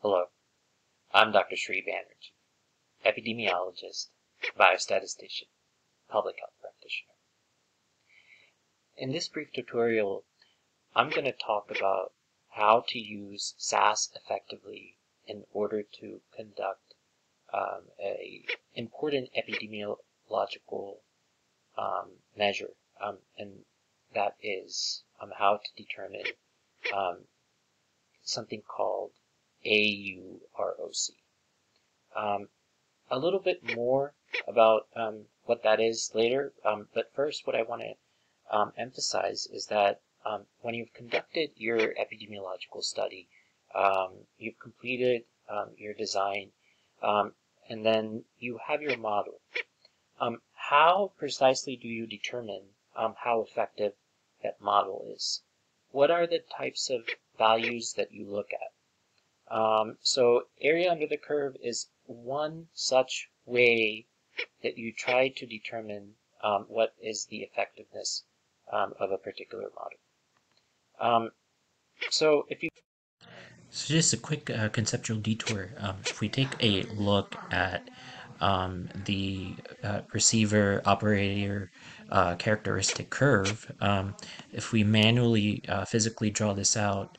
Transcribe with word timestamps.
Hello, 0.00 0.26
I'm 1.10 1.32
Dr. 1.32 1.56
Sri 1.56 1.82
Banerjee, 1.82 2.30
epidemiologist, 3.04 4.10
biostatistician, 4.56 5.48
public 6.08 6.36
health 6.38 6.54
practitioner. 6.60 7.14
In 8.96 9.10
this 9.10 9.26
brief 9.26 9.52
tutorial, 9.52 10.24
I'm 10.94 11.10
going 11.10 11.24
to 11.24 11.32
talk 11.32 11.72
about 11.76 12.12
how 12.50 12.84
to 12.90 12.98
use 13.00 13.54
SAS 13.58 14.08
effectively 14.14 14.98
in 15.26 15.46
order 15.50 15.82
to 15.82 16.20
conduct 16.32 16.94
um, 17.52 17.88
a 18.00 18.44
important 18.74 19.30
epidemiological 19.36 20.98
um, 21.76 22.20
measure, 22.36 22.74
um, 23.00 23.18
and 23.36 23.64
that 24.14 24.36
is 24.40 25.02
um, 25.20 25.32
how 25.36 25.56
to 25.56 25.82
determine 25.82 26.26
um, 26.94 27.24
something 28.22 28.62
called 28.62 29.10
AUROC. 29.64 31.10
Um, 32.14 32.48
a 33.10 33.18
little 33.18 33.40
bit 33.40 33.74
more 33.74 34.14
about 34.46 34.86
um, 34.94 35.26
what 35.44 35.62
that 35.62 35.80
is 35.80 36.12
later, 36.14 36.52
um, 36.64 36.88
but 36.94 37.12
first 37.14 37.46
what 37.46 37.56
I 37.56 37.62
want 37.62 37.82
to 37.82 38.56
um, 38.56 38.72
emphasize 38.76 39.46
is 39.46 39.66
that 39.66 40.00
um, 40.24 40.46
when 40.60 40.74
you've 40.74 40.92
conducted 40.92 41.50
your 41.56 41.94
epidemiological 41.94 42.82
study, 42.82 43.28
you've 44.38 44.58
completed 44.58 45.24
your 45.76 45.94
design, 45.94 46.52
and 47.02 47.84
then 47.84 48.24
you 48.38 48.58
have 48.58 48.82
your 48.82 48.96
model. 48.96 49.40
how 50.54 51.12
precisely 51.18 51.76
do 51.76 51.88
you 51.88 52.06
determine 52.06 52.74
how 52.94 53.40
effective 53.40 53.94
that 54.42 54.60
model 54.60 55.04
is? 55.14 55.42
What 55.90 56.10
are 56.10 56.26
the 56.26 56.40
types 56.40 56.90
of 56.90 57.08
values 57.36 57.94
that 57.94 58.12
you 58.12 58.26
look 58.26 58.52
at? 58.52 58.72
Um, 59.50 59.96
so 60.02 60.42
area 60.60 60.90
under 60.90 61.06
the 61.06 61.16
curve 61.16 61.56
is 61.62 61.86
one 62.06 62.66
such 62.74 63.28
way 63.46 64.06
that 64.62 64.78
you 64.78 64.92
try 64.92 65.28
to 65.28 65.46
determine 65.46 66.14
um, 66.42 66.66
what 66.68 66.94
is 67.02 67.26
the 67.26 67.38
effectiveness 67.38 68.24
um, 68.72 68.94
of 69.00 69.10
a 69.10 69.18
particular 69.18 69.70
model. 69.74 69.98
Um, 71.00 71.30
so 72.10 72.46
if 72.48 72.62
you 72.62 72.68
so 73.70 73.92
just 73.92 74.14
a 74.14 74.16
quick 74.16 74.48
uh, 74.48 74.70
conceptual 74.70 75.18
detour. 75.18 75.70
Um, 75.78 75.96
if 76.06 76.20
we 76.20 76.28
take 76.28 76.48
a 76.60 76.84
look 76.94 77.36
at 77.50 77.90
um, 78.40 78.88
the 79.04 79.54
uh, 79.82 80.00
receiver 80.12 80.80
operator 80.86 81.70
uh, 82.10 82.36
characteristic 82.36 83.10
curve, 83.10 83.70
if 84.52 84.72
we 84.72 84.84
manually 84.84 85.62
uh, 85.68 85.84
physically 85.84 86.30
draw 86.30 86.54
this 86.54 86.78
out, 86.78 87.18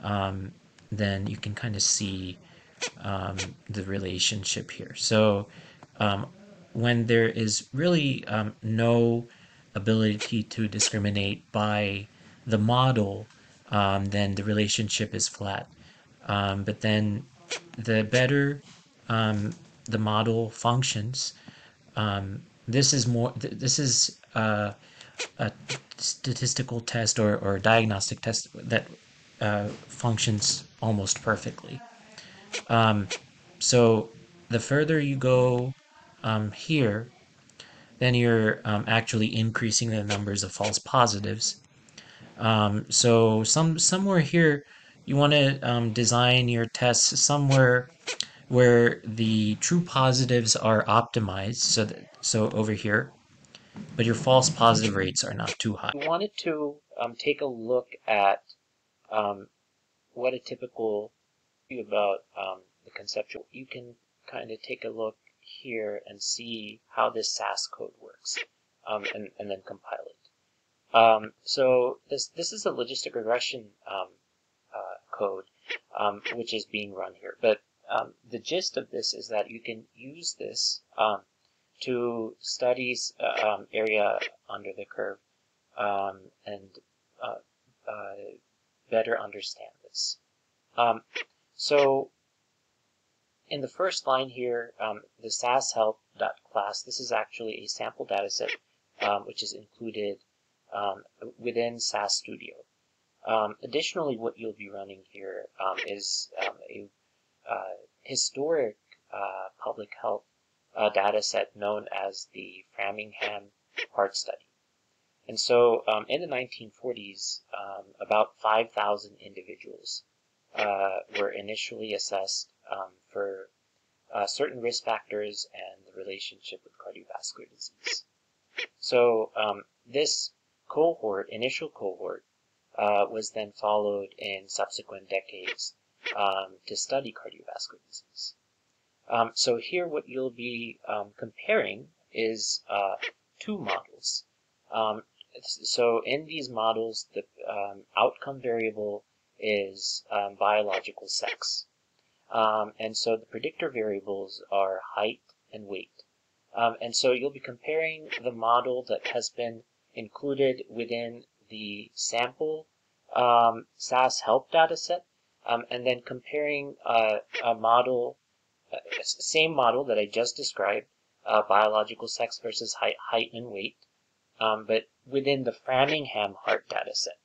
um, 0.00 0.52
then 0.92 1.26
you 1.26 1.36
can 1.36 1.54
kind 1.54 1.74
of 1.74 1.82
see 1.82 2.38
um, 3.02 3.36
the 3.68 3.82
relationship 3.84 4.70
here. 4.70 4.94
So 4.94 5.48
um, 5.98 6.26
when 6.74 7.06
there 7.06 7.28
is 7.28 7.68
really 7.72 8.24
um, 8.26 8.54
no 8.62 9.26
ability 9.74 10.42
to 10.44 10.68
discriminate 10.68 11.50
by 11.52 12.06
the 12.46 12.58
model, 12.58 13.26
um, 13.70 14.06
then 14.06 14.34
the 14.34 14.44
relationship 14.44 15.14
is 15.14 15.28
flat. 15.28 15.66
Um, 16.26 16.64
but 16.64 16.80
then 16.80 17.24
the 17.78 18.04
better 18.04 18.62
um, 19.08 19.52
the 19.84 19.98
model 19.98 20.50
functions, 20.50 21.34
this 22.68 22.92
is 22.92 23.06
more, 23.06 23.32
th 23.32 23.54
this 23.54 23.78
is 23.78 24.18
uh, 24.34 24.72
a 25.38 25.52
statistical 25.98 26.80
test 26.80 27.18
or, 27.18 27.36
or 27.38 27.58
diagnostic 27.58 28.20
test 28.20 28.48
that 28.54 28.86
uh, 29.42 29.68
functions 29.88 30.64
almost 30.80 31.20
perfectly. 31.22 31.80
Um, 32.68 33.08
so 33.58 34.10
the 34.48 34.60
further 34.60 35.00
you 35.00 35.16
go 35.16 35.74
um, 36.22 36.52
here, 36.52 37.10
then 37.98 38.14
you're 38.14 38.60
um, 38.64 38.84
actually 38.86 39.34
increasing 39.36 39.90
the 39.90 40.04
numbers 40.04 40.42
of 40.42 40.52
false 40.52 40.78
positives. 40.78 41.60
Um, 42.38 42.86
so 42.88 43.44
some 43.44 43.78
somewhere 43.78 44.20
here, 44.20 44.64
you 45.04 45.16
want 45.16 45.32
to 45.32 45.60
um, 45.60 45.92
design 45.92 46.48
your 46.48 46.66
tests 46.66 47.20
somewhere 47.20 47.90
where 48.48 49.00
the 49.04 49.56
true 49.56 49.80
positives 49.80 50.56
are 50.56 50.84
optimized. 50.84 51.56
So 51.56 51.84
that 51.84 52.16
so 52.20 52.48
over 52.50 52.72
here, 52.72 53.12
but 53.96 54.06
your 54.06 54.14
false 54.14 54.50
positive 54.50 54.94
rates 54.94 55.24
are 55.24 55.34
not 55.34 55.54
too 55.58 55.74
high. 55.74 55.92
You 55.94 56.08
wanted 56.08 56.30
to 56.38 56.76
um, 57.00 57.14
take 57.16 57.40
a 57.40 57.46
look 57.46 57.88
at 58.06 58.42
um, 59.12 59.48
what 60.14 60.34
a 60.34 60.38
typical 60.38 61.12
about 61.70 62.24
um, 62.36 62.60
the 62.84 62.90
conceptual, 62.90 63.46
you 63.50 63.66
can 63.66 63.94
kind 64.30 64.50
of 64.50 64.60
take 64.62 64.84
a 64.84 64.88
look 64.88 65.16
here 65.40 66.00
and 66.06 66.22
see 66.22 66.80
how 66.94 67.10
this 67.10 67.32
SAS 67.32 67.66
code 67.66 67.92
works, 68.00 68.38
um, 68.86 69.04
and, 69.14 69.30
and 69.38 69.50
then 69.50 69.62
compile 69.66 70.04
it. 70.06 70.96
Um, 70.96 71.32
so 71.44 72.00
this 72.10 72.28
this 72.28 72.52
is 72.52 72.66
a 72.66 72.70
logistic 72.70 73.14
regression 73.14 73.70
um, 73.90 74.08
uh, 74.74 75.16
code, 75.16 75.44
um, 75.98 76.20
which 76.34 76.52
is 76.52 76.66
being 76.66 76.92
run 76.94 77.14
here. 77.14 77.36
But 77.40 77.60
the 78.30 78.38
gist 78.38 78.76
of 78.76 78.90
this 78.90 79.12
is 79.14 79.28
that 79.28 79.50
you 79.50 79.60
can 79.60 79.84
use 79.94 80.34
this 80.38 80.80
to 81.82 82.36
study 82.40 82.96
uh, 83.20 83.58
area 83.72 84.18
under 84.48 84.70
the 84.76 84.84
curve 84.84 85.18
and 86.46 86.70
uh, 87.22 87.36
uh, 87.88 88.14
better 88.92 89.18
understand 89.18 89.72
this. 89.82 90.18
Um, 90.76 91.02
so 91.56 92.10
in 93.48 93.60
the 93.60 93.68
first 93.80 94.06
line 94.06 94.28
here, 94.28 94.72
um, 94.78 95.00
the 95.20 95.30
SAS 95.30 95.72
help 95.72 95.98
class, 96.52 96.82
this 96.82 97.00
is 97.00 97.10
actually 97.10 97.64
a 97.64 97.66
sample 97.66 98.06
dataset 98.06 98.50
um, 99.00 99.22
which 99.26 99.42
is 99.42 99.52
included 99.52 100.18
um, 100.72 101.02
within 101.38 101.78
SAS 101.80 102.14
Studio. 102.14 102.54
Um, 103.26 103.56
additionally, 103.62 104.16
what 104.16 104.38
you'll 104.38 104.52
be 104.52 104.70
running 104.70 105.02
here 105.10 105.46
um, 105.60 105.76
is 105.86 106.30
um, 106.40 106.54
a 106.68 106.88
uh, 107.48 107.74
historic 108.02 108.76
uh, 109.12 109.48
public 109.62 109.90
health 110.00 110.24
uh, 110.76 110.90
data 110.90 111.22
set 111.22 111.54
known 111.54 111.86
as 111.92 112.28
the 112.32 112.64
Framingham 112.74 113.52
Heart 113.94 114.16
Study. 114.16 114.46
And 115.28 115.38
so 115.38 115.84
um, 115.86 116.04
in 116.08 116.20
the 116.20 116.26
1940s, 116.26 117.40
um, 117.56 117.84
about 118.00 118.36
5,000 118.38 119.16
individuals 119.20 120.02
uh, 120.54 120.98
were 121.18 121.30
initially 121.30 121.94
assessed 121.94 122.52
um, 122.70 122.90
for 123.08 123.50
uh, 124.12 124.26
certain 124.26 124.60
risk 124.60 124.84
factors 124.84 125.46
and 125.54 125.86
the 125.86 125.98
relationship 125.98 126.60
with 126.64 126.72
cardiovascular 126.76 127.48
disease. 127.50 128.04
So 128.78 129.30
um, 129.36 129.62
this 129.86 130.32
cohort, 130.68 131.28
initial 131.30 131.70
cohort, 131.70 132.24
uh, 132.76 133.06
was 133.08 133.30
then 133.30 133.52
followed 133.52 134.14
in 134.18 134.48
subsequent 134.48 135.08
decades 135.08 135.74
um, 136.16 136.58
to 136.66 136.76
study 136.76 137.12
cardiovascular 137.12 137.80
disease. 137.88 138.34
Um, 139.08 139.30
so 139.34 139.56
here 139.56 139.86
what 139.86 140.08
you'll 140.08 140.30
be 140.30 140.78
comparing 141.16 141.88
is 142.12 142.62
uh, 142.68 142.96
two 143.38 143.58
models. 143.58 144.24
Um, 144.72 145.02
so 145.40 146.02
in 146.04 146.26
these 146.26 146.48
models, 146.48 147.08
the 147.14 147.24
um, 147.48 147.84
outcome 147.96 148.40
variable 148.40 149.04
is 149.38 150.04
um, 150.10 150.34
biological 150.34 151.08
sex. 151.08 151.66
Um, 152.30 152.74
and 152.78 152.96
so 152.96 153.16
the 153.16 153.26
predictor 153.26 153.70
variables 153.70 154.42
are 154.50 154.80
height 154.94 155.20
and 155.52 155.66
weight. 155.66 156.02
Um, 156.54 156.76
and 156.80 156.94
so 156.94 157.12
you'll 157.12 157.30
be 157.30 157.40
comparing 157.40 158.10
the 158.22 158.32
model 158.32 158.82
that 158.84 159.08
has 159.08 159.30
been 159.30 159.64
included 159.94 160.64
within 160.68 161.24
the 161.48 161.90
sample 161.94 162.66
um, 163.14 163.66
SAS 163.76 164.20
help 164.20 164.50
dataset, 164.50 165.02
um, 165.44 165.64
and 165.70 165.86
then 165.86 166.00
comparing 166.02 166.76
uh, 166.84 167.18
a 167.44 167.54
model, 167.54 168.18
uh, 168.72 168.78
same 169.02 169.54
model 169.54 169.84
that 169.84 169.98
I 169.98 170.06
just 170.06 170.36
described, 170.36 170.86
uh, 171.26 171.42
biological 171.42 172.08
sex 172.08 172.38
versus 172.42 172.74
height, 172.74 172.96
height 173.10 173.30
and 173.32 173.50
weight, 173.50 173.76
um, 174.42 174.64
but 174.64 174.88
within 175.06 175.44
the 175.44 175.52
Framingham 175.52 176.34
heart 176.34 176.68
data 176.68 176.92
set. 176.94 177.18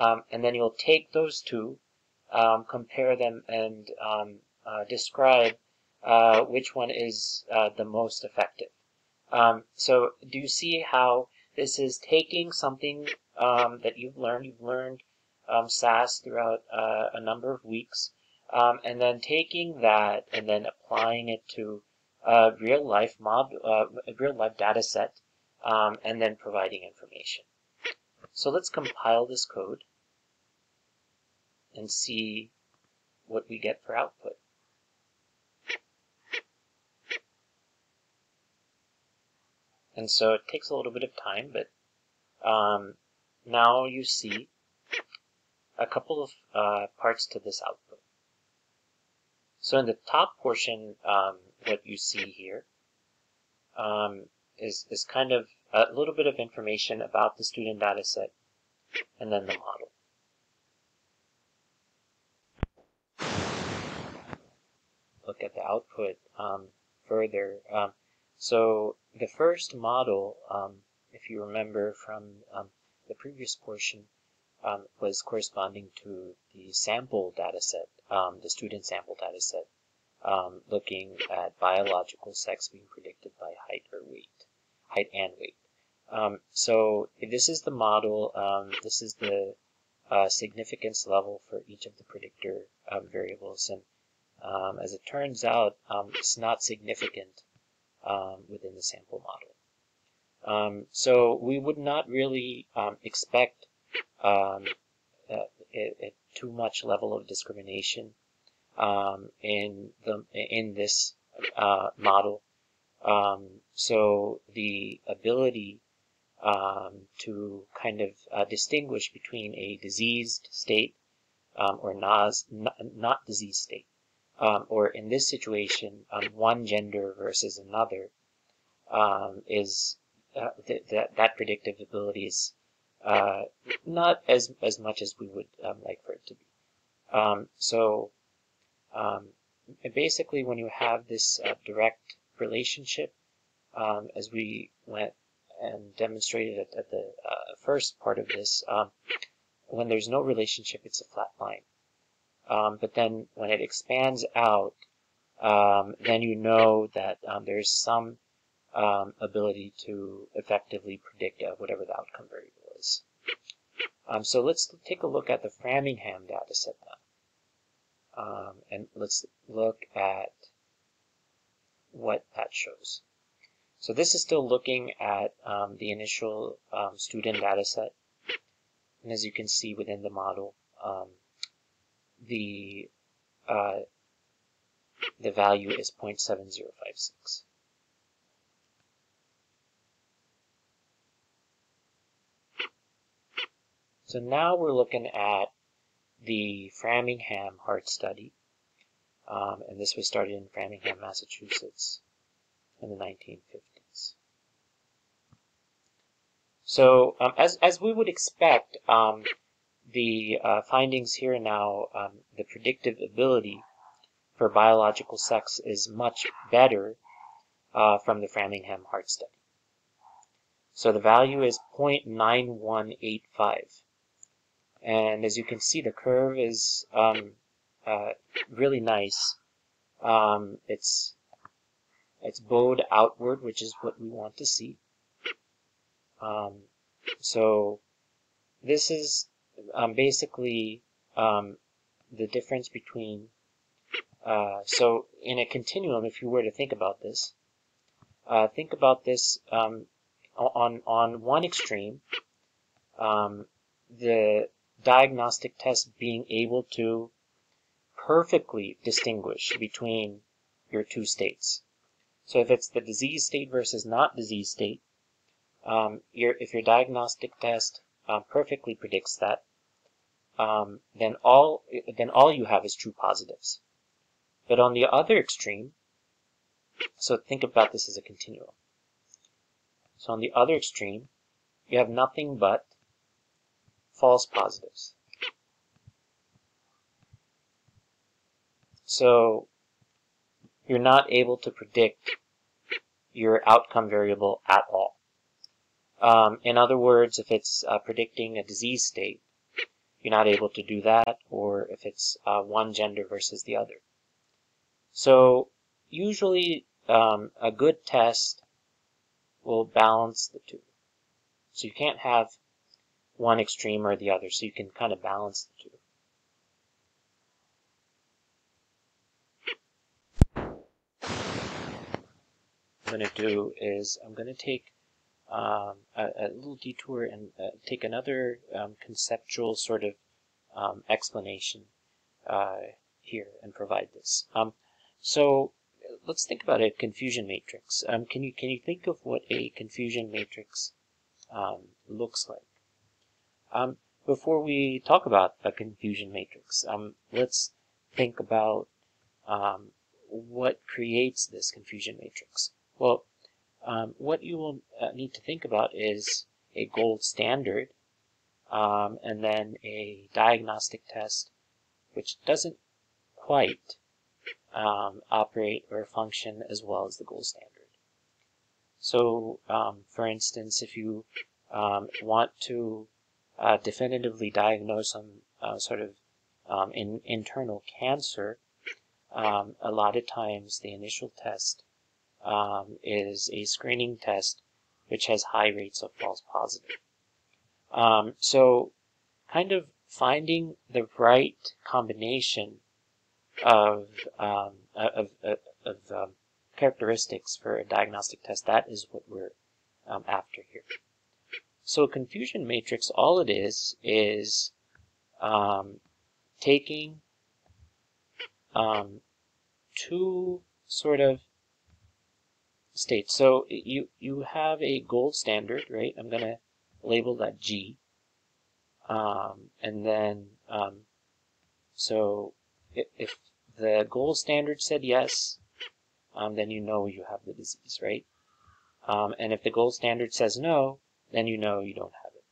Um, 0.00 0.24
and 0.30 0.42
then 0.42 0.54
you'll 0.54 0.70
take 0.70 1.12
those 1.12 1.42
two, 1.42 1.78
um, 2.32 2.64
compare 2.64 3.16
them, 3.16 3.44
and 3.48 3.90
um, 4.00 4.38
uh, 4.64 4.84
describe 4.84 5.58
uh, 6.02 6.40
which 6.44 6.74
one 6.74 6.90
is 6.90 7.44
uh, 7.52 7.68
the 7.76 7.84
most 7.84 8.24
effective. 8.24 8.68
Um, 9.30 9.64
so 9.74 10.12
do 10.26 10.38
you 10.38 10.48
see 10.48 10.80
how 10.80 11.28
this 11.54 11.78
is 11.78 11.98
taking 11.98 12.50
something 12.50 13.08
um, 13.36 13.80
that 13.82 13.98
you've 13.98 14.16
learned, 14.16 14.46
you've 14.46 14.62
learned 14.62 15.02
SAS 15.66 16.20
throughout 16.20 16.62
uh, 16.72 17.10
a 17.12 17.20
number 17.20 17.52
of 17.52 17.62
weeks, 17.62 18.12
and 18.50 19.02
then 19.02 19.20
taking 19.20 19.82
that 19.82 20.24
and 20.32 20.48
then 20.48 20.64
applying 20.66 21.28
it 21.28 21.46
to 21.56 21.82
a 22.26 22.52
real 22.58 22.82
life 22.86 23.20
mob, 23.20 23.50
uh, 23.62 23.84
real 24.18 24.34
life 24.34 24.56
data 24.56 24.82
set 24.82 25.20
um, 25.64 25.96
and 26.04 26.20
then 26.20 26.36
providing 26.36 26.82
information. 26.82 27.44
So 28.32 28.50
let's 28.50 28.68
compile 28.68 29.26
this 29.26 29.44
code 29.44 29.84
and 31.74 31.90
see 31.90 32.50
what 33.26 33.48
we 33.48 33.58
get 33.58 33.80
for 33.84 33.96
output. 33.96 34.36
And 39.96 40.10
so 40.10 40.34
it 40.34 40.42
takes 40.48 40.70
a 40.70 40.76
little 40.76 40.92
bit 40.92 41.04
of 41.04 41.10
time, 41.16 41.52
but 41.52 41.70
um, 42.48 42.94
now 43.46 43.86
you 43.86 44.04
see 44.04 44.48
a 45.78 45.86
couple 45.86 46.22
of 46.22 46.30
uh, 46.52 46.86
parts 47.00 47.26
to 47.28 47.38
this 47.38 47.62
output. 47.64 48.00
So 49.60 49.78
in 49.78 49.86
the 49.86 49.96
top 50.10 50.36
portion, 50.38 50.96
um, 51.06 51.38
what 51.66 51.86
you 51.86 51.96
see 51.96 52.30
here 52.30 52.66
um, 53.78 54.26
is 54.58 54.86
is 54.90 55.04
kind 55.04 55.32
of 55.32 55.48
a 55.72 55.92
little 55.92 56.14
bit 56.14 56.26
of 56.26 56.36
information 56.36 57.02
about 57.02 57.36
the 57.36 57.44
student 57.44 57.80
data 57.80 58.04
set 58.04 58.30
and 59.18 59.32
then 59.32 59.46
the 59.46 59.58
model. 59.58 59.90
Look 65.26 65.42
at 65.42 65.54
the 65.54 65.62
output 65.62 66.16
um, 66.38 66.68
further. 67.06 67.60
Um, 67.72 67.92
so 68.36 68.96
the 69.14 69.26
first 69.26 69.74
model, 69.74 70.36
um, 70.50 70.82
if 71.12 71.30
you 71.30 71.42
remember 71.42 71.92
from 71.92 72.44
um, 72.52 72.70
the 73.08 73.14
previous 73.14 73.56
portion, 73.56 74.08
um, 74.62 74.86
was 75.00 75.22
corresponding 75.22 75.90
to 76.02 76.36
the 76.54 76.72
sample 76.72 77.32
data 77.36 77.60
set, 77.60 77.88
um, 78.10 78.40
the 78.42 78.50
student 78.50 78.86
sample 78.86 79.16
data 79.18 79.40
set, 79.40 79.66
looking 80.68 81.18
at 81.30 81.58
biological 81.58 82.32
sex 82.32 82.68
being 82.68 82.86
predicted 82.88 83.32
by 83.38 83.54
height 83.68 83.84
or 83.92 84.00
weight, 84.04 84.43
height 84.88 85.08
and 85.12 85.32
weight. 85.38 85.56
Um, 86.10 86.40
so 86.52 87.08
this 87.20 87.48
is 87.48 87.62
the 87.62 87.70
model, 87.70 88.32
um, 88.34 88.70
this 88.82 89.02
is 89.02 89.14
the 89.14 89.54
uh, 90.10 90.28
significance 90.28 91.06
level 91.06 91.40
for 91.48 91.62
each 91.66 91.86
of 91.86 91.96
the 91.96 92.04
predictor 92.04 92.66
um, 92.90 93.08
variables, 93.08 93.70
and 93.70 93.82
as 94.82 94.92
it 94.92 95.06
turns 95.06 95.44
out, 95.44 95.76
it's 96.14 96.36
not 96.36 96.62
significant 96.62 97.42
within 98.48 98.74
the 98.74 98.82
sample 98.82 99.20
model. 99.20 99.54
Um, 100.44 100.86
so 100.92 101.34
we 101.34 101.58
would 101.58 101.78
not 101.78 102.08
really 102.08 102.66
um, 102.76 102.98
expect 103.02 103.66
um, 104.22 104.66
a, 105.30 105.44
a, 105.74 106.14
too 106.34 106.52
much 106.52 106.84
level 106.84 107.16
of 107.16 107.26
discrimination 107.26 108.14
um, 108.76 109.30
in 109.40 109.90
the 110.04 110.24
in 110.34 110.74
this 110.74 111.14
uh, 111.56 111.90
model. 111.96 112.42
Um, 113.04 113.60
so 113.74 114.40
the 114.52 115.00
ability 115.06 115.80
um, 116.42 117.08
to 117.18 117.66
kind 117.80 118.00
of 118.00 118.10
uh, 118.32 118.44
distinguish 118.44 119.12
between 119.12 119.54
a 119.54 119.78
diseased 119.80 120.48
state 120.50 120.94
or 121.56 121.94
not, 121.94 122.34
not 122.50 123.24
diseased 123.26 123.60
state, 123.60 123.86
or 124.40 124.88
in 124.88 125.08
this 125.08 125.28
situation, 125.28 126.06
one 126.32 126.66
gender 126.66 127.14
versus 127.16 127.58
another, 127.58 128.10
is 129.46 129.96
uh, 130.36 130.50
th- 130.66 130.86
that 130.90 131.14
that 131.16 131.36
predictive 131.36 131.76
ability 131.80 132.26
is 132.26 132.54
uh, 133.04 133.42
not 133.86 134.22
as 134.26 134.52
as 134.62 134.78
much 134.78 135.00
as 135.00 135.14
we 135.18 135.28
would 135.28 135.46
um, 135.62 135.76
like 135.84 136.02
for 136.04 136.12
it 136.12 136.26
to 136.26 136.34
be. 136.34 136.46
Um, 137.12 137.48
so 137.56 138.10
um, 138.92 139.28
basically, 139.94 140.42
when 140.42 140.58
you 140.58 140.70
have 140.72 141.06
this 141.06 141.40
uh, 141.44 141.54
direct 141.64 142.16
relationship, 142.38 143.14
um, 143.74 144.08
as 144.16 144.30
we 144.30 144.70
went 144.86 145.12
and 145.60 145.96
demonstrated 145.96 146.58
at, 146.58 146.78
at 146.78 146.90
the 146.90 147.12
uh, 147.28 147.54
first 147.62 147.98
part 148.00 148.18
of 148.18 148.28
this, 148.28 148.62
um, 148.68 148.90
when 149.66 149.88
there's 149.88 150.08
no 150.08 150.20
relationship, 150.20 150.82
it's 150.84 151.00
a 151.00 151.04
flat 151.04 151.30
line. 151.40 151.62
Um, 152.48 152.78
but 152.80 152.94
then 152.94 153.28
when 153.34 153.50
it 153.50 153.60
expands 153.60 154.24
out, 154.34 154.74
then 155.40 156.22
you 156.22 156.36
know 156.36 156.88
that 156.94 157.18
there's 157.44 157.70
some 157.70 158.18
um, 158.74 159.14
ability 159.20 159.72
to 159.86 160.28
effectively 160.34 160.98
predict 161.02 161.42
uh, 161.42 161.54
whatever 161.58 161.84
the 161.84 161.96
outcome 161.96 162.26
variable 162.28 162.72
is. 162.78 163.02
Um, 164.08 164.24
so 164.24 164.42
let's 164.42 164.74
take 164.84 165.02
a 165.02 165.06
look 165.06 165.30
at 165.30 165.42
the 165.42 165.50
Framingham 165.50 166.26
data 166.26 166.54
set 166.54 166.74
now. 166.84 168.22
Um, 168.22 168.56
and 168.70 168.86
let's 168.94 169.24
look 169.48 169.86
at 169.94 170.32
what 171.94 172.24
that 172.36 172.48
shows. 172.52 173.02
So 173.78 173.92
this 173.92 174.14
is 174.14 174.22
still 174.22 174.46
looking 174.46 174.92
at 175.00 175.34
um, 175.44 175.76
the 175.78 175.90
initial 175.90 176.58
um, 176.72 176.96
student 176.96 177.40
data 177.40 177.64
set. 177.64 177.94
And 179.02 179.12
as 179.12 179.24
you 179.24 179.32
can 179.32 179.46
see 179.46 179.74
within 179.74 180.02
the 180.02 180.10
model, 180.10 180.54
um, 180.82 181.08
the 182.26 182.88
uh, 183.48 183.80
the 185.20 185.30
value 185.30 185.70
is 185.70 185.92
0.7056. 186.00 187.42
So 194.06 194.18
now 194.20 194.56
we're 194.56 194.72
looking 194.72 195.08
at 195.08 195.46
the 196.22 196.70
Framingham 196.74 197.58
heart 197.64 197.88
study. 197.88 198.32
Um, 199.28 199.62
and 199.68 199.80
this 199.80 199.96
was 199.96 200.06
started 200.06 200.34
in 200.34 200.48
Framingham, 200.52 201.00
Massachusetts 201.00 202.00
in 202.80 202.90
the 202.90 202.96
1950s. 202.96 204.14
So 206.64 207.16
um, 207.20 207.32
as, 207.38 207.56
as 207.62 207.80
we 207.80 207.92
would 207.92 208.08
expect, 208.08 208.76
um, 208.88 209.24
the 209.90 210.38
uh, 210.42 210.62
findings 210.62 211.14
here 211.14 211.38
now, 211.38 211.86
um, 211.94 212.18
the 212.36 212.44
predictive 212.44 212.98
ability 213.00 213.62
for 214.36 214.48
biological 214.48 215.16
sex 215.16 215.60
is 215.64 215.88
much 215.88 216.26
better 216.50 216.96
uh, 217.74 217.98
from 217.98 218.20
the 218.20 218.28
Framingham 218.28 218.84
heart 218.90 219.08
study. 219.08 219.30
So 220.72 220.90
the 220.90 221.00
value 221.00 221.42
is 221.42 221.58
0.9185. 221.78 223.82
And 224.82 225.24
as 225.24 225.38
you 225.38 225.44
can 225.44 225.60
see, 225.60 225.80
the 225.80 225.92
curve 225.92 226.38
is 226.38 226.84
um, 226.92 227.32
uh, 227.86 228.12
really 228.50 228.80
nice. 228.80 229.36
Um, 230.02 230.58
it's 230.68 231.14
it's 232.22 232.40
bowed 232.40 232.82
outward, 232.90 233.42
which 233.42 233.62
is 233.62 233.74
what 233.80 234.00
we 234.00 234.08
want 234.08 234.36
to 234.38 234.46
see. 234.46 234.78
Um, 236.20 236.62
so 237.20 237.80
this 238.62 238.90
is 238.90 239.28
um, 239.74 239.92
basically 239.92 240.82
um, 241.16 241.58
the 242.10 242.26
difference 242.26 242.68
between. 242.68 243.28
Uh, 244.24 244.60
so 244.64 245.06
in 245.22 245.38
a 245.38 245.44
continuum, 245.44 246.04
if 246.06 246.22
you 246.22 246.30
were 246.30 246.42
to 246.42 246.50
think 246.50 246.72
about 246.72 247.02
this, 247.02 247.34
uh, 248.26 248.48
think 248.48 248.72
about 248.72 249.04
this 249.04 249.38
um, 249.52 249.86
on 250.36 250.80
on 250.86 251.20
one 251.20 251.44
extreme. 251.44 252.00
Um, 252.98 253.46
the 253.90 254.48
diagnostic 254.82 255.58
test 255.58 255.98
being 255.98 256.24
able 256.30 256.62
to 256.74 257.10
perfectly 258.06 258.76
distinguish 258.84 259.56
between 259.58 260.20
your 260.70 260.84
two 260.84 261.04
states. 261.04 261.62
So 262.26 262.38
if 262.38 262.50
it's 262.50 262.68
the 262.68 262.80
disease 262.80 263.26
state 263.26 263.50
versus 263.50 263.86
not 263.86 264.16
disease 264.16 264.50
state, 264.50 264.82
um, 265.64 266.02
your, 266.12 266.36
if 266.38 266.52
your 266.52 266.62
diagnostic 266.62 267.38
test 267.40 267.80
uh, 268.06 268.20
perfectly 268.20 268.74
predicts 268.74 269.16
that, 269.16 269.44
um, 270.38 270.80
then 270.94 271.14
all 271.22 271.62
then 271.96 272.10
all 272.10 272.32
you 272.32 272.46
have 272.46 272.64
is 272.64 272.74
true 272.74 272.92
positives. 272.92 273.60
But 274.48 274.60
on 274.60 274.74
the 274.74 274.86
other 274.86 275.16
extreme, 275.16 275.74
so 276.96 277.16
think 277.16 277.42
about 277.44 277.72
this 277.72 277.88
as 277.88 277.96
a 277.96 278.02
continuum. 278.02 278.50
So 279.96 280.12
on 280.12 280.20
the 280.20 280.32
other 280.34 280.56
extreme, 280.56 281.08
you 281.68 281.78
have 281.78 281.88
nothing 281.88 282.36
but 282.36 282.66
false 283.92 284.26
positives. 284.26 284.93
So 288.84 289.48
you're 290.66 290.78
not 290.78 291.12
able 291.12 291.36
to 291.38 291.50
predict 291.50 292.10
your 293.12 293.42
outcome 293.48 293.88
variable 293.88 294.42
at 294.46 294.64
all. 294.70 294.96
Um, 296.00 296.38
in 296.42 296.58
other 296.58 296.76
words, 296.76 297.18
if 297.18 297.30
it's 297.30 297.64
uh, 297.66 297.78
predicting 297.78 298.36
a 298.36 298.44
disease 298.44 298.84
state, 298.84 299.20
you're 300.00 300.10
not 300.10 300.26
able 300.26 300.50
to 300.50 300.62
do 300.62 300.82
that, 300.82 301.16
or 301.30 301.66
if 301.70 301.86
it's 301.86 302.18
uh, 302.26 302.40
one 302.40 302.74
gender 302.74 303.04
versus 303.08 303.44
the 303.44 303.56
other. 303.56 303.80
So 304.92 305.48
usually 305.88 306.66
um, 306.88 307.30
a 307.40 307.50
good 307.50 307.86
test 307.86 308.42
will 309.42 309.64
balance 309.64 310.28
the 310.28 310.40
two. 310.46 310.60
So 311.52 311.66
you 311.66 311.72
can't 311.72 312.00
have 312.00 312.28
one 313.16 313.40
extreme 313.40 313.86
or 313.86 313.96
the 313.96 314.10
other, 314.10 314.28
so 314.28 314.44
you 314.44 314.52
can 314.52 314.70
kind 314.70 314.92
of 314.92 315.02
balance 315.02 315.44
the 315.44 315.70
two. 315.70 315.73
Going 322.96 323.10
to 323.10 323.22
do 323.22 323.52
is 323.60 323.98
I'm 324.04 324.14
going 324.14 324.32
to 324.32 324.34
take 324.34 324.66
um, 325.30 325.78
a, 325.96 326.06
a, 326.18 326.28
little 326.32 326.56
detour 326.56 327.04
and 327.04 327.30
uh, 327.40 327.56
take 327.66 327.82
another 327.82 328.38
um, 328.54 328.76
conceptual 328.80 329.56
sort 329.56 329.82
of 329.82 329.94
um, 330.54 330.84
explanation 330.88 331.62
uh, 332.28 332.58
here 333.00 333.28
and 333.42 333.52
provide 333.52 333.88
this. 333.94 334.26
Um, 334.34 334.54
so 335.00 335.52
let's 336.06 336.24
think 336.24 336.44
about 336.44 336.62
a 336.62 336.70
confusion 336.70 337.26
matrix. 337.26 337.82
Um, 337.88 338.06
can 338.06 338.22
you 338.22 338.32
can 338.32 338.50
you 338.50 338.60
think 338.64 338.86
of 338.86 338.98
what 339.02 339.22
a 339.28 339.48
confusion 339.50 340.10
matrix 340.10 340.72
um, 341.32 341.68
looks 341.88 342.28
like? 342.28 343.76
Before 344.06 344.42
we 344.42 344.82
talk 344.84 345.06
about 345.06 345.34
a 345.42 345.50
confusion 345.50 346.12
matrix, 346.12 346.64
let's 347.10 347.52
think 347.94 348.20
about 348.20 348.68
what 350.08 350.60
creates 350.66 351.26
this 351.26 351.50
confusion 351.50 351.96
matrix. 351.98 352.52
Well, 352.78 353.04
um, 353.64 353.94
what 353.98 354.22
you 354.22 354.36
will 354.36 354.60
uh, 354.80 354.90
need 354.92 355.14
to 355.14 355.20
think 355.20 355.44
about 355.44 355.70
is 355.74 356.26
a 356.54 356.66
gold 356.66 357.02
standard 357.02 357.68
um, 358.50 358.98
and 359.02 359.22
then 359.22 359.56
a 359.62 360.08
diagnostic 360.12 360.82
test 360.88 361.30
which 361.92 362.16
doesn't 362.26 362.58
quite 363.14 363.76
um, 364.52 365.02
operate 365.10 365.64
or 365.70 365.84
function 365.84 366.42
as 366.50 366.62
well 366.62 366.86
as 366.86 366.96
the 366.96 367.04
gold 367.04 367.26
standard. 367.26 367.50
So, 368.80 369.40
um, 369.48 369.84
for 369.88 370.06
instance, 370.06 370.60
if 370.60 370.76
you 370.76 371.04
um, 371.52 371.88
want 372.02 372.32
to 372.42 372.88
uh, 373.38 373.56
definitively 373.56 374.30
diagnose 374.30 374.90
some 374.90 375.22
uh, 375.40 375.58
sort 375.58 375.80
of 375.80 375.94
um, 376.48 376.72
in, 376.72 377.00
internal 377.04 377.62
cancer, 377.78 378.38
a 379.16 379.70
lot 379.70 379.96
of 379.96 380.06
times 380.06 380.58
the 380.58 380.74
initial 380.74 381.12
test 381.16 381.62
um, 382.24 382.78
is 382.82 383.30
a 383.32 383.44
screening 383.44 383.98
test 383.98 384.42
which 384.88 385.06
has 385.06 385.24
high 385.24 385.48
rates 385.48 385.82
of 385.82 385.92
false 385.94 386.22
positive. 386.30 386.78
Um, 387.72 388.14
so, 388.18 388.72
kind 389.32 389.52
of 389.52 389.66
finding 389.88 390.56
the 390.68 390.86
right 390.98 391.38
combination 391.64 392.60
of 393.44 393.88
um, 394.18 394.52
of, 394.74 395.10
of, 395.22 395.38
of 395.64 395.76
um, 395.90 396.12
characteristics 396.56 397.36
for 397.36 397.56
a 397.56 397.64
diagnostic 397.64 398.22
test, 398.22 398.46
that 398.46 398.68
is 398.68 398.86
what 398.90 399.02
we're 399.08 399.32
um, 399.86 400.04
after 400.06 400.42
here. 400.50 400.62
So 401.64 401.84
a 401.84 401.88
confusion 401.88 402.46
matrix, 402.46 402.90
all 402.90 403.20
it 403.20 403.30
is, 403.30 403.76
is 403.82 404.52
um, 405.20 405.80
taking 406.40 407.00
um, 408.54 409.00
two 409.74 410.42
sort 410.66 411.00
of 411.00 411.20
states. 412.74 413.14
So 413.14 413.46
you 413.48 413.88
you 413.98 414.22
have 414.22 414.60
a 414.62 414.80
gold 414.80 415.14
standard, 415.14 415.64
right? 415.70 415.94
I'm 415.98 416.10
gonna 416.10 416.38
label 416.82 417.16
that 417.16 417.40
G, 417.40 417.78
um, 418.88 419.50
and 419.62 419.86
then 419.86 420.30
um, 420.48 420.86
so 421.74 422.34
if, 422.74 422.86
if 422.98 423.18
the 423.56 423.86
gold 423.88 424.18
standard 424.18 424.60
said 424.60 424.84
yes, 424.84 425.38
um, 426.14 426.34
then 426.34 426.50
you 426.50 426.60
know 426.60 426.86
you 426.86 427.04
have 427.10 427.24
the 427.24 427.32
disease, 427.32 427.78
right? 427.82 428.04
Um, 428.86 429.14
and 429.18 429.32
if 429.32 429.42
the 429.42 429.50
gold 429.50 429.74
standard 429.74 430.12
says 430.12 430.36
no, 430.36 430.80
then 431.10 431.26
you 431.26 431.38
know 431.38 431.60
you 431.60 431.74
don't 431.74 431.94
have 432.02 432.12
it. 432.14 432.24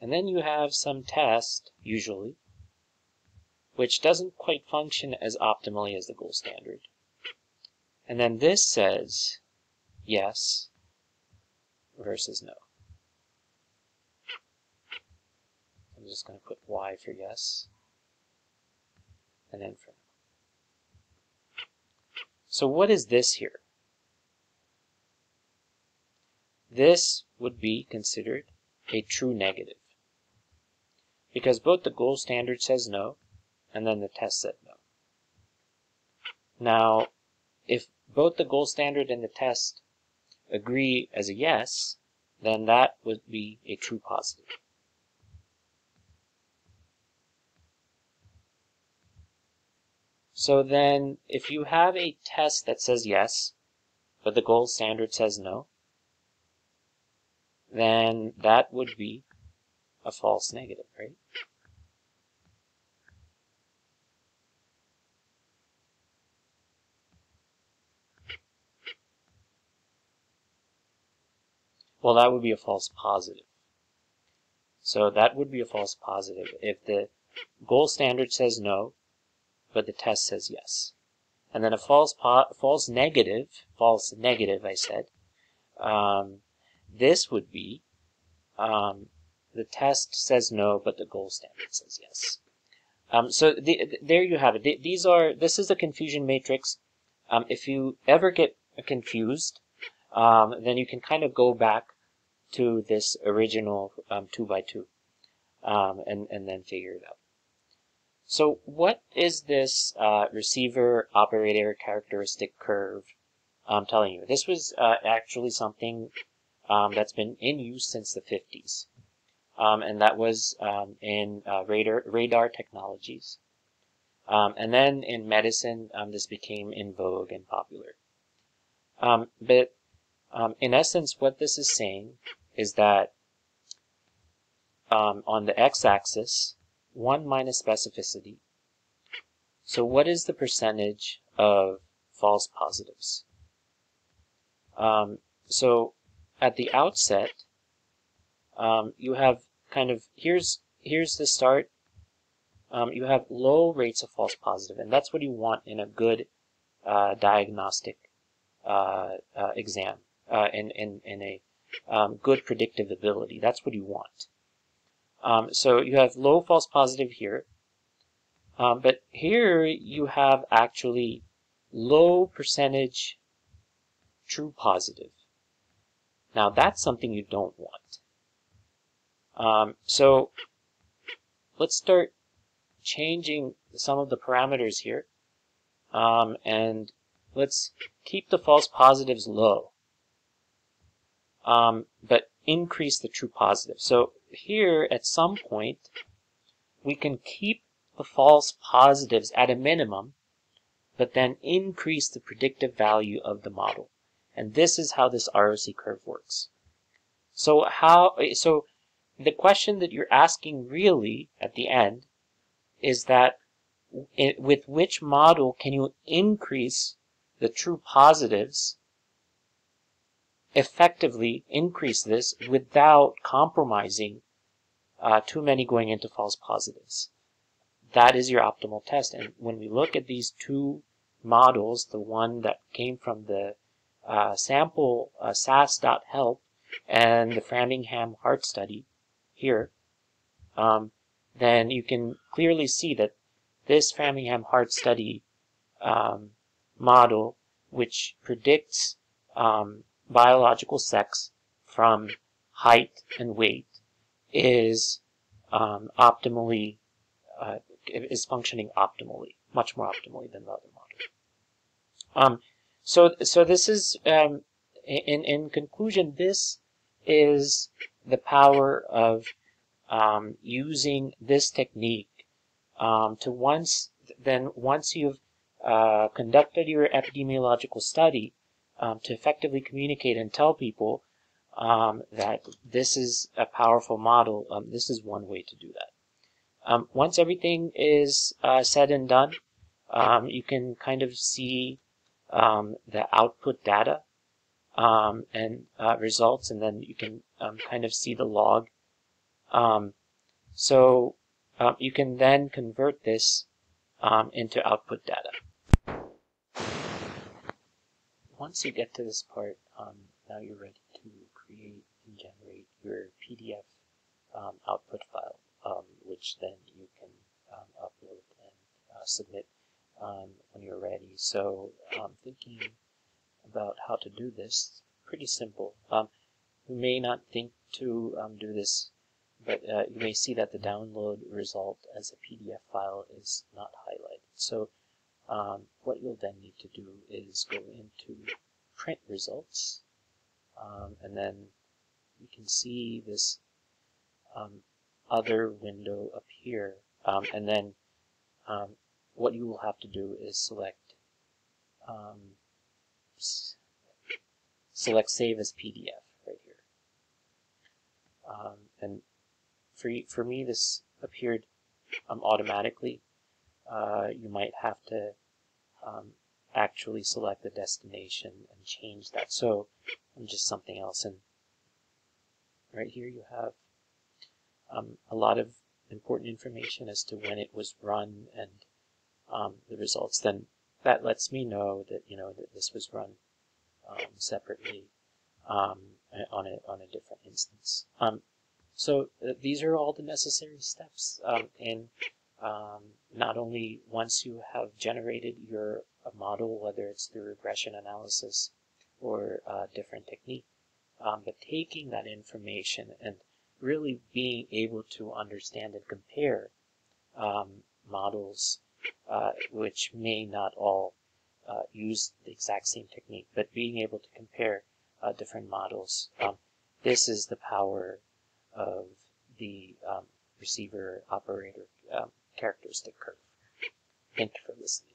And 0.00 0.12
then 0.12 0.26
you 0.26 0.42
have 0.42 0.74
some 0.74 1.04
test, 1.04 1.70
usually, 1.82 2.36
which 3.74 4.00
doesn't 4.00 4.36
quite 4.36 4.66
function 4.66 5.14
as 5.14 5.36
optimally 5.36 5.96
as 5.96 6.06
the 6.06 6.14
gold 6.14 6.34
standard. 6.34 6.80
And 8.06 8.18
then 8.18 8.38
this 8.38 8.66
says 8.66 9.38
yes 10.04 10.68
versus 11.98 12.42
no. 12.42 12.54
I'm 15.96 16.08
just 16.08 16.26
going 16.26 16.38
to 16.38 16.44
put 16.44 16.58
Y 16.66 16.96
for 16.96 17.12
yes, 17.12 17.68
and 19.52 19.62
then 19.62 19.76
for 19.76 19.92
no. 19.92 19.96
So 22.48 22.66
what 22.66 22.90
is 22.90 23.06
this 23.06 23.34
here? 23.34 23.60
This 26.70 27.24
would 27.38 27.60
be 27.60 27.86
considered 27.88 28.44
a 28.92 29.02
true 29.02 29.32
negative. 29.32 29.76
Because 31.32 31.60
both 31.60 31.82
the 31.82 31.90
gold 31.90 32.18
standard 32.18 32.60
says 32.60 32.88
no, 32.88 33.16
and 33.72 33.86
then 33.86 34.00
the 34.00 34.08
test 34.08 34.40
said 34.40 34.54
no. 34.66 34.74
Now, 36.58 37.08
if 37.66 37.86
both 38.08 38.36
the 38.36 38.44
gold 38.44 38.68
standard 38.68 39.10
and 39.10 39.22
the 39.22 39.28
test 39.28 39.80
agree 40.50 41.08
as 41.12 41.28
a 41.28 41.34
yes, 41.34 41.96
then 42.40 42.66
that 42.66 42.96
would 43.04 43.20
be 43.28 43.58
a 43.66 43.76
true 43.76 44.00
positive. 44.00 44.58
So 50.34 50.62
then, 50.62 51.18
if 51.28 51.50
you 51.50 51.64
have 51.64 51.96
a 51.96 52.16
test 52.24 52.66
that 52.66 52.80
says 52.80 53.06
yes, 53.06 53.52
but 54.24 54.34
the 54.34 54.42
gold 54.42 54.70
standard 54.70 55.14
says 55.14 55.38
no, 55.38 55.66
then 57.70 58.34
that 58.36 58.72
would 58.72 58.96
be 58.96 59.24
a 60.04 60.10
false 60.10 60.52
negative, 60.52 60.86
right? 60.98 61.16
Well, 72.02 72.14
that 72.14 72.32
would 72.32 72.42
be 72.42 72.50
a 72.50 72.56
false 72.56 72.90
positive. 72.94 73.46
So 74.80 75.08
that 75.10 75.36
would 75.36 75.50
be 75.50 75.60
a 75.60 75.64
false 75.66 75.94
positive. 75.94 76.48
If 76.60 76.84
the 76.84 77.08
gold 77.64 77.90
standard 77.90 78.32
says 78.32 78.60
no, 78.60 78.94
but 79.72 79.86
the 79.86 79.92
test 79.92 80.26
says 80.26 80.50
yes. 80.50 80.92
And 81.54 81.62
then 81.62 81.72
a 81.72 81.78
false 81.78 82.14
false 82.14 82.88
negative, 82.88 83.48
false 83.78 84.12
negative, 84.12 84.64
I 84.64 84.74
said, 84.74 85.06
um, 85.78 86.40
this 86.92 87.30
would 87.30 87.50
be 87.52 87.82
um, 88.58 89.10
the 89.54 89.64
test 89.64 90.14
says 90.14 90.50
no, 90.50 90.80
but 90.84 90.96
the 90.96 91.06
gold 91.06 91.32
standard 91.32 91.72
says 91.72 92.00
yes. 92.02 92.38
Um, 93.10 93.30
so 93.30 93.52
the, 93.52 93.98
there 94.02 94.22
you 94.22 94.38
have 94.38 94.56
it. 94.56 94.82
These 94.82 95.06
are 95.06 95.34
this 95.34 95.58
is 95.58 95.70
a 95.70 95.76
confusion 95.76 96.26
matrix. 96.26 96.78
Um, 97.30 97.44
if 97.48 97.68
you 97.68 97.98
ever 98.08 98.30
get 98.30 98.56
confused, 98.86 99.60
um, 100.14 100.54
then 100.62 100.76
you 100.76 100.86
can 100.86 101.00
kind 101.00 101.24
of 101.24 101.34
go 101.34 101.54
back 101.54 101.84
to 102.52 102.82
this 102.88 103.16
original 103.24 103.92
um, 104.10 104.28
two 104.30 104.46
by 104.46 104.60
two, 104.60 104.86
um, 105.62 106.02
and 106.06 106.28
and 106.30 106.48
then 106.48 106.62
figure 106.62 106.92
it 106.92 107.02
out. 107.08 107.16
So 108.26 108.60
what 108.64 109.02
is 109.14 109.42
this 109.42 109.94
uh, 109.98 110.26
receiver 110.32 111.08
operator 111.14 111.74
characteristic 111.74 112.58
curve 112.58 113.04
I'm 113.66 113.84
telling 113.84 114.14
you? 114.14 114.24
This 114.26 114.46
was 114.46 114.72
uh, 114.78 114.94
actually 115.04 115.50
something 115.50 116.10
um, 116.68 116.92
that's 116.94 117.12
been 117.12 117.36
in 117.40 117.58
use 117.58 117.86
since 117.86 118.12
the 118.12 118.22
50s. 118.22 118.86
Um, 119.58 119.82
and 119.82 120.00
that 120.00 120.16
was 120.16 120.56
um, 120.60 120.96
in 121.00 121.42
uh, 121.46 121.64
radar, 121.66 122.02
radar 122.06 122.48
technologies. 122.48 123.38
Um, 124.26 124.54
and 124.56 124.72
then 124.72 125.02
in 125.02 125.28
medicine, 125.28 125.90
um, 125.92 126.10
this 126.10 126.26
became 126.26 126.72
in 126.72 126.94
vogue 126.94 127.32
and 127.32 127.46
popular. 127.46 127.96
Um, 130.32 130.54
in 130.60 130.72
essence, 130.72 131.16
what 131.18 131.38
this 131.38 131.58
is 131.58 131.70
saying 131.70 132.14
is 132.56 132.74
that 132.74 133.12
on 134.90 135.46
the 135.46 135.58
x-axis, 135.58 136.56
1 136.92 137.26
minus 137.26 137.62
specificity. 137.62 138.36
So 139.64 139.84
what 139.84 140.06
is 140.06 140.24
the 140.24 140.34
percentage 140.34 141.20
of 141.38 141.78
false 142.12 142.48
positives? 142.48 143.24
Um, 144.76 145.18
so 145.46 145.94
at 146.40 146.56
the 146.56 146.72
outset, 146.72 147.30
um, 148.56 148.94
you 148.96 149.14
have 149.14 149.42
kind 149.70 149.90
of 149.90 150.04
here's 150.14 150.60
here's 150.80 151.16
the 151.16 151.26
start. 151.26 151.70
Um, 152.70 152.92
you 152.92 153.04
have 153.04 153.26
low 153.28 153.72
rates 153.72 154.02
of 154.02 154.10
false 154.10 154.34
positive, 154.34 154.78
and 154.78 154.92
that's 154.92 155.12
what 155.12 155.22
you 155.22 155.30
want 155.30 155.62
in 155.66 155.78
a 155.78 155.86
good 155.86 156.26
uh, 156.84 157.14
diagnostic 157.14 157.98
uh, 158.64 159.16
uh, 159.36 159.50
exam, 159.56 159.98
uh, 160.32 160.48
in, 160.52 160.70
in, 160.70 161.00
in 161.04 161.22
a 161.22 161.40
um, 161.88 162.16
good 162.16 162.44
predictive 162.44 162.90
ability. 162.90 163.38
That's 163.40 163.64
what 163.64 163.74
you 163.74 163.84
want. 163.84 164.26
Um, 165.22 165.52
so 165.52 165.80
you 165.80 165.96
have 165.96 166.16
low 166.16 166.42
false 166.42 166.66
positive 166.66 167.12
here, 167.12 167.44
um, 168.58 168.80
but 168.80 169.02
here 169.10 169.64
you 169.64 170.06
have 170.06 170.44
actually 170.50 171.22
low 171.72 172.26
percentage 172.26 173.18
true 174.26 174.54
positive. 174.56 175.12
Now 176.34 176.50
that's 176.50 176.82
something 176.82 177.12
you 177.12 177.24
don't 177.28 177.54
want. 177.58 177.98
Um, 179.36 179.76
so 179.84 180.30
let's 181.58 181.76
start 181.76 182.12
changing 182.82 183.54
some 183.74 183.98
of 183.98 184.10
the 184.10 184.16
parameters 184.16 184.80
here. 184.80 185.06
Um, 185.92 186.36
and 186.44 186.90
let's 187.34 187.72
keep 188.04 188.30
the 188.30 188.38
false 188.38 188.66
positives 188.66 189.26
low. 189.26 189.71
Um, 191.44 191.86
but 192.02 192.30
increase 192.46 192.98
the 192.98 193.08
true 193.08 193.28
positive. 193.28 193.80
So 193.80 194.12
here, 194.30 194.88
at 194.90 195.06
some 195.06 195.36
point, 195.36 195.90
we 196.82 196.94
can 196.94 197.18
keep 197.18 197.62
the 197.96 198.04
false 198.04 198.56
positives 198.60 199.32
at 199.36 199.50
a 199.50 199.54
minimum, 199.54 200.14
but 200.96 201.14
then 201.14 201.36
increase 201.42 202.08
the 202.08 202.20
predictive 202.20 202.74
value 202.74 203.20
of 203.22 203.42
the 203.42 203.50
model. 203.50 203.90
And 204.34 204.54
this 204.54 204.78
is 204.78 204.92
how 204.92 205.08
this 205.08 205.28
ROC 205.34 205.76
curve 205.76 206.00
works. 206.06 206.48
So 207.34 207.64
how 207.64 208.16
so 208.32 208.66
the 209.18 209.32
question 209.32 209.78
that 209.78 209.92
you're 209.92 210.12
asking 210.12 210.68
really 210.68 211.28
at 211.40 211.54
the 211.54 211.68
end 211.68 212.06
is 212.80 213.04
that 213.04 213.38
it, 214.16 214.40
with 214.40 214.68
which 214.68 215.02
model 215.02 215.52
can 215.52 215.72
you 215.72 215.94
increase 216.06 216.96
the 217.38 217.48
true 217.48 217.82
positives 217.84 218.78
effectively 220.54 221.44
increase 221.48 222.02
this 222.02 222.34
without 222.48 223.14
compromising 223.22 224.22
uh, 225.00 225.20
too 225.26 225.42
many 225.42 225.64
going 225.64 225.88
into 225.88 226.08
false 226.08 226.36
positives. 226.36 227.10
That 227.92 228.16
is 228.16 228.30
your 228.30 228.42
optimal 228.42 228.84
test. 228.84 229.14
And 229.14 229.34
when 229.38 229.58
we 229.58 229.68
look 229.68 229.96
at 229.96 230.06
these 230.06 230.30
two 230.30 230.82
models, 231.22 231.86
the 231.86 232.00
one 232.00 232.40
that 232.42 232.60
came 232.72 232.96
from 232.96 233.24
the 233.26 233.56
uh, 234.06 234.34
sample 234.34 235.12
uh, 235.20 235.32
SAS.help 235.32 236.42
and 236.88 237.32
the 237.32 237.40
Framingham 237.40 238.16
Heart 238.22 238.44
Study 238.46 238.84
here, 239.34 239.70
um, 240.56 240.92
then 241.34 241.70
you 241.70 241.82
can 241.82 242.18
clearly 242.32 242.66
see 242.66 242.94
that 242.94 243.14
this 243.66 243.92
Framingham 243.92 244.44
Heart 244.44 244.72
Study 244.72 245.22
um, 245.80 246.30
model, 246.78 247.36
which 247.70 248.16
predicts 248.22 248.96
um, 249.36 249.84
biological 250.12 250.78
sex 250.78 251.30
from 251.64 252.08
height 252.50 253.02
and 253.18 253.36
weight 253.36 253.66
is 254.32 255.00
um, 255.50 255.90
optimally 255.98 256.78
uh, 257.40 257.58
is 257.86 258.24
functioning 258.24 258.70
optimally, 258.76 259.34
much 259.52 259.76
more 259.76 259.86
optimally 259.86 260.30
than 260.30 260.44
the 260.44 260.52
other 260.52 260.68
model. 260.74 260.92
Um, 262.14 262.40
so 262.82 263.14
so 263.22 263.44
this 263.44 263.68
is 263.68 263.96
um, 264.06 264.42
in 264.84 265.24
in 265.24 265.50
conclusion, 265.50 266.14
this 266.16 266.58
is 267.06 267.70
the 268.06 268.18
power 268.18 268.84
of 268.88 269.26
um, 269.90 270.36
using 270.42 271.12
this 271.20 271.50
technique 271.50 272.26
um, 272.78 273.16
to 273.16 273.30
once 273.30 273.90
then 274.18 274.50
once 274.54 274.94
you've 274.96 275.20
uh, 275.64 276.08
conducted 276.08 276.68
your 276.68 276.88
epidemiological 276.88 277.80
study 277.80 278.32
um, 278.82 278.98
to 279.04 279.14
effectively 279.14 279.60
communicate 279.60 280.16
and 280.16 280.32
tell 280.32 280.52
people 280.52 281.04
um, 281.56 282.02
that 282.10 282.44
this 282.64 282.96
is 282.96 283.28
a 283.36 283.46
powerful 283.46 283.96
model. 283.96 284.46
Um, 284.50 284.70
this 284.72 284.90
is 284.90 285.02
one 285.02 285.28
way 285.28 285.44
to 285.48 285.56
do 285.56 285.72
that. 285.72 286.70
Um, 286.70 286.88
once 286.92 287.18
everything 287.18 287.70
is 287.76 288.34
uh, 288.42 288.64
said 288.64 288.90
and 288.90 289.08
done, 289.08 289.34
um, 289.90 290.26
you 290.26 290.42
can 290.42 290.74
kind 290.74 291.02
of 291.02 291.16
see 291.16 291.78
um, 292.30 292.76
the 292.86 293.06
output 293.12 293.62
data 293.64 294.00
and 294.76 295.66
uh, 295.78 295.96
results, 296.00 296.50
and 296.50 296.60
then 296.60 296.82
you 296.82 296.94
can 296.94 297.22
kind 297.70 297.84
of 297.84 297.94
see 297.94 298.14
the 298.14 298.24
log. 298.24 298.66
so 300.54 301.14
you 301.78 301.92
can 301.92 302.16
then 302.16 302.48
convert 302.48 303.04
this 303.04 303.46
into 304.32 304.66
output 304.66 305.06
data 305.06 305.21
once 308.42 308.64
you 308.64 308.72
get 308.72 308.92
to 308.92 309.04
this 309.04 309.22
part, 309.22 309.56
um, 309.78 309.94
now 310.28 310.40
you're 310.40 310.56
ready 310.56 310.82
to 310.92 311.08
create 311.32 311.84
and 312.04 312.18
generate 312.18 312.66
your 312.82 313.10
PDF 313.22 313.62
um, 314.34 314.54
output 314.68 315.00
file, 315.12 315.38
um, 315.64 315.84
which 316.04 316.38
then 316.40 316.56
you 316.74 316.88
can 316.98 317.10
um, 317.54 317.68
upload 317.80 318.24
and 318.42 318.56
uh, 318.90 319.04
submit 319.04 319.46
um, 320.02 320.28
when 320.50 320.64
you're 320.64 320.80
ready. 320.80 321.12
So 321.14 321.70
um, 322.00 322.14
thinking 322.24 322.58
about 323.48 323.76
how 323.86 323.94
to 324.02 324.10
do 324.10 324.32
this, 324.36 324.82
pretty 325.06 325.26
simple. 325.26 325.76
you 326.68 326.74
may 326.74 326.98
not 326.98 327.20
think 327.32 327.52
to 327.74 328.16
do 328.40 328.52
this, 328.52 328.90
but 329.46 329.60
uh, 329.72 329.84
you 329.88 330.00
may 330.00 330.12
see 330.12 330.34
that 330.34 330.50
the 330.50 330.58
download 330.58 331.20
result 331.30 331.78
as 331.96 332.10
a 332.12 332.16
PDF 332.16 332.62
file 332.72 333.06
is 333.16 333.44
not 333.54 333.70
highlighted. 333.86 334.26
So 334.34 334.70
um, 335.28 335.62
what 335.82 336.00
you'll 336.02 336.18
then 336.20 336.34
need 336.40 336.54
to 336.58 336.68
do 336.68 336.86
is 337.08 337.46
go 337.50 337.58
into 337.58 338.20
print 338.76 338.98
results, 339.08 339.82
um, 340.60 340.96
and 341.02 341.16
then 341.16 341.34
you 342.20 342.28
can 342.34 342.46
see 342.46 343.02
this 343.06 343.38
um, 344.36 344.62
other 345.10 345.50
window 345.50 346.10
here, 346.42 346.76
um, 347.04 347.24
and 347.32 347.48
then 347.48 347.74
um, 348.46 348.76
what 349.14 349.34
you 349.34 349.46
will 349.46 349.60
have 349.64 349.78
to 349.80 349.88
do 349.88 350.16
is 350.20 350.38
select 350.38 350.94
um, 351.88 352.36
select 354.72 355.10
Save 355.10 355.38
as 355.38 355.52
PDF 355.52 356.02
right 356.26 356.38
here. 356.44 356.54
and 358.80 359.02
for 359.74 359.90
for 360.08 360.24
me, 360.24 360.44
this 360.44 360.82
appeared 361.02 361.44
automatically 362.22 363.00
uh, 363.72 364.08
you 364.14 364.28
might 364.28 364.52
have 364.60 364.76
to 364.86 365.12
um, 365.86 366.12
actually 366.54 367.02
select 367.02 367.42
the 367.42 367.50
destination 367.50 368.32
and 368.54 368.64
change 368.66 369.10
that. 369.10 369.32
So 369.32 369.68
I'm 370.16 370.26
just 370.26 370.46
something 370.46 370.78
else. 370.78 371.04
And 371.04 371.16
right 372.72 372.90
here 372.90 373.08
you 373.08 373.22
have 373.30 373.52
um, 374.74 374.98
a 375.10 375.16
lot 375.16 375.38
of 375.38 375.54
important 375.90 376.28
information 376.28 376.88
as 376.88 377.02
to 377.04 377.16
when 377.16 377.38
it 377.38 377.50
was 377.54 377.74
run 377.80 378.26
and 378.36 378.50
um, 379.32 379.54
the 379.70 379.76
results. 379.76 380.18
Then 380.18 380.46
that 380.84 381.04
lets 381.04 381.32
me 381.32 381.44
know 381.44 381.84
that 381.88 382.02
you 382.06 382.16
know 382.16 382.32
that 382.32 382.52
this 382.54 382.72
was 382.74 382.90
run 382.92 383.12
um, 383.88 384.06
separately 384.18 384.84
um, 385.48 385.78
on 386.30 386.46
a 386.46 386.58
on 386.68 386.80
a 386.80 386.86
different 386.86 387.22
instance. 387.24 387.86
Um, 388.00 388.22
so 388.74 389.08
uh, 389.26 389.32
these 389.40 389.62
are 389.62 389.76
all 389.76 389.92
the 389.92 390.02
necessary 390.02 390.60
steps 390.60 391.20
in 391.58 391.88
um, 392.42 392.82
not 393.14 393.36
only 393.36 393.80
once 393.88 394.26
you 394.26 394.42
have 394.52 394.76
generated 394.76 395.36
your 395.48 395.82
model, 396.16 396.58
whether 396.58 396.88
it's 396.88 397.06
through 397.06 397.22
regression 397.22 397.74
analysis 397.74 398.50
or 399.00 399.40
a 399.46 399.68
different 399.74 400.06
technique, 400.06 400.44
um, 401.00 401.22
but 401.24 401.40
taking 401.40 401.90
that 401.90 402.06
information 402.06 402.94
and 403.00 403.16
really 403.60 404.00
being 404.12 404.46
able 404.50 404.82
to 404.82 405.12
understand 405.12 405.74
and 405.74 405.86
compare 405.86 406.50
um, 407.16 407.62
models 407.88 408.60
uh, 409.08 409.32
which 409.50 409.92
may 409.94 410.24
not 410.24 410.52
all 410.56 410.94
uh, 411.48 411.62
use 411.72 412.12
the 412.24 412.32
exact 412.32 412.66
same 412.66 412.88
technique, 412.88 413.26
but 413.34 413.52
being 413.52 413.78
able 413.78 413.98
to 413.98 414.08
compare 414.16 414.64
uh, 415.00 415.12
different 415.12 415.48
models. 415.48 416.10
Um, 416.20 416.38
this 416.82 417.08
is 417.08 417.26
the 417.26 417.36
power 417.36 418.00
of 418.54 418.86
the 419.38 419.76
um, 419.88 420.06
receiver 420.40 421.04
operator 421.10 421.66
um, 421.92 422.10
characteristic 422.36 422.98
curve. 423.00 423.16
Thank 424.16 424.32
you 424.34 424.40
for 424.46 424.60
listening. 424.60 424.91